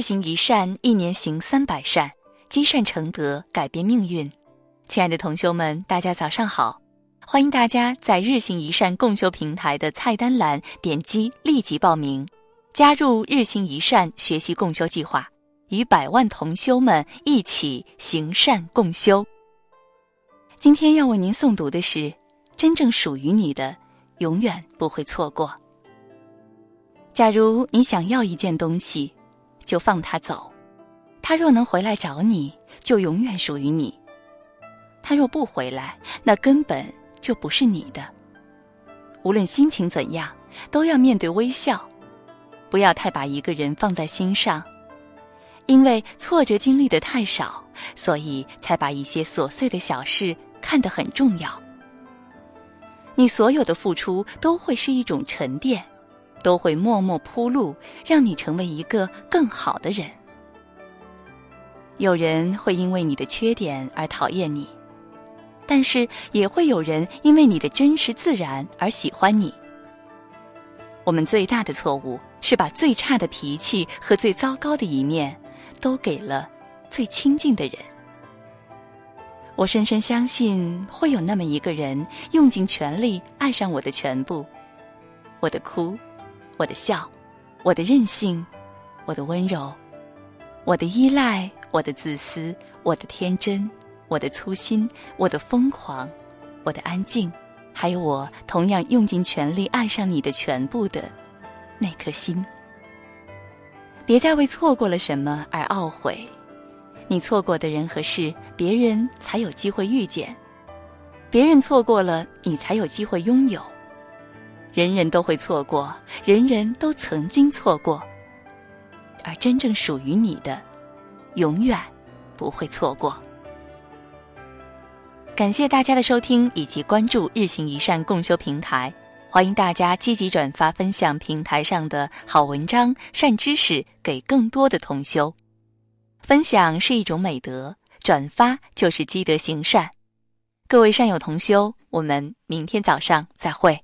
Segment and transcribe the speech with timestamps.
[0.00, 2.10] 日行一善，一年行三百善，
[2.48, 4.32] 积善成德，改变命运。
[4.88, 6.80] 亲爱的同修们，大家早上好！
[7.26, 12.26] 欢迎大家在日行一善共修平台的菜单栏点击立即报名，
[12.72, 15.28] 加入日行一善学习共修计划，
[15.68, 19.22] 与百万同修们一起行善共修。
[20.56, 22.10] 今天要为您诵读的是：
[22.56, 23.76] 真正属于你的，
[24.20, 25.52] 永远不会错过。
[27.12, 29.12] 假如你想要一件东西，
[29.70, 30.50] 就放他走，
[31.22, 33.94] 他若能回来找你，就永远属于你；
[35.00, 36.84] 他若不回来，那根本
[37.20, 38.04] 就不是你的。
[39.22, 40.28] 无论心情怎样，
[40.72, 41.88] 都要面对微笑，
[42.68, 44.60] 不要太把一个人放在心上，
[45.66, 47.62] 因为挫折经历的太少，
[47.94, 51.48] 所以才把一些琐碎的小事看得很重要。
[53.14, 55.84] 你所有的付出都会是一种沉淀。
[56.42, 60.08] 都会默默铺路，让你成为一个更好的人。
[61.98, 64.66] 有人会因为你的缺点而讨厌你，
[65.66, 69.52] 但是也会有人因为你的真实自然而喜欢你。
[71.04, 75.38] 我们最大的错误是把最差的脾气和最糟糕的一面
[75.80, 76.48] 都给了
[76.88, 77.74] 最亲近的人。
[79.56, 84.46] 我深深相信会有那么一个人，用尽全力爱上我的全部，
[85.40, 85.98] 我的哭。
[86.60, 87.08] 我的笑，
[87.62, 88.44] 我的任性，
[89.06, 89.72] 我的温柔，
[90.66, 93.70] 我的依赖，我的自私，我的天真，
[94.08, 94.86] 我的粗心，
[95.16, 96.06] 我的疯狂，
[96.62, 97.32] 我的安静，
[97.72, 101.02] 还有我同样用尽全力爱上你的全部的
[101.78, 102.44] 那颗心。
[104.04, 106.28] 别再为错过了什么而懊悔，
[107.08, 110.28] 你错过的人和事，别人才有机会遇见；
[111.30, 113.62] 别人错过了，你才有机会拥有。
[114.72, 115.92] 人人都会错过，
[116.24, 118.02] 人人都曾经错过，
[119.24, 120.60] 而真正属于你的，
[121.34, 121.78] 永远
[122.36, 123.20] 不会错过。
[125.34, 128.92] 感谢大家的收听以及关注日行一善共修平台，
[129.28, 135.34] 欢迎大家积极转发分享平台上的好文章、善知识给更多的同修。
[136.22, 139.90] 分享是一种美德，转发就是积德行善。
[140.68, 143.82] 各位善友同修，我们明天早上再会。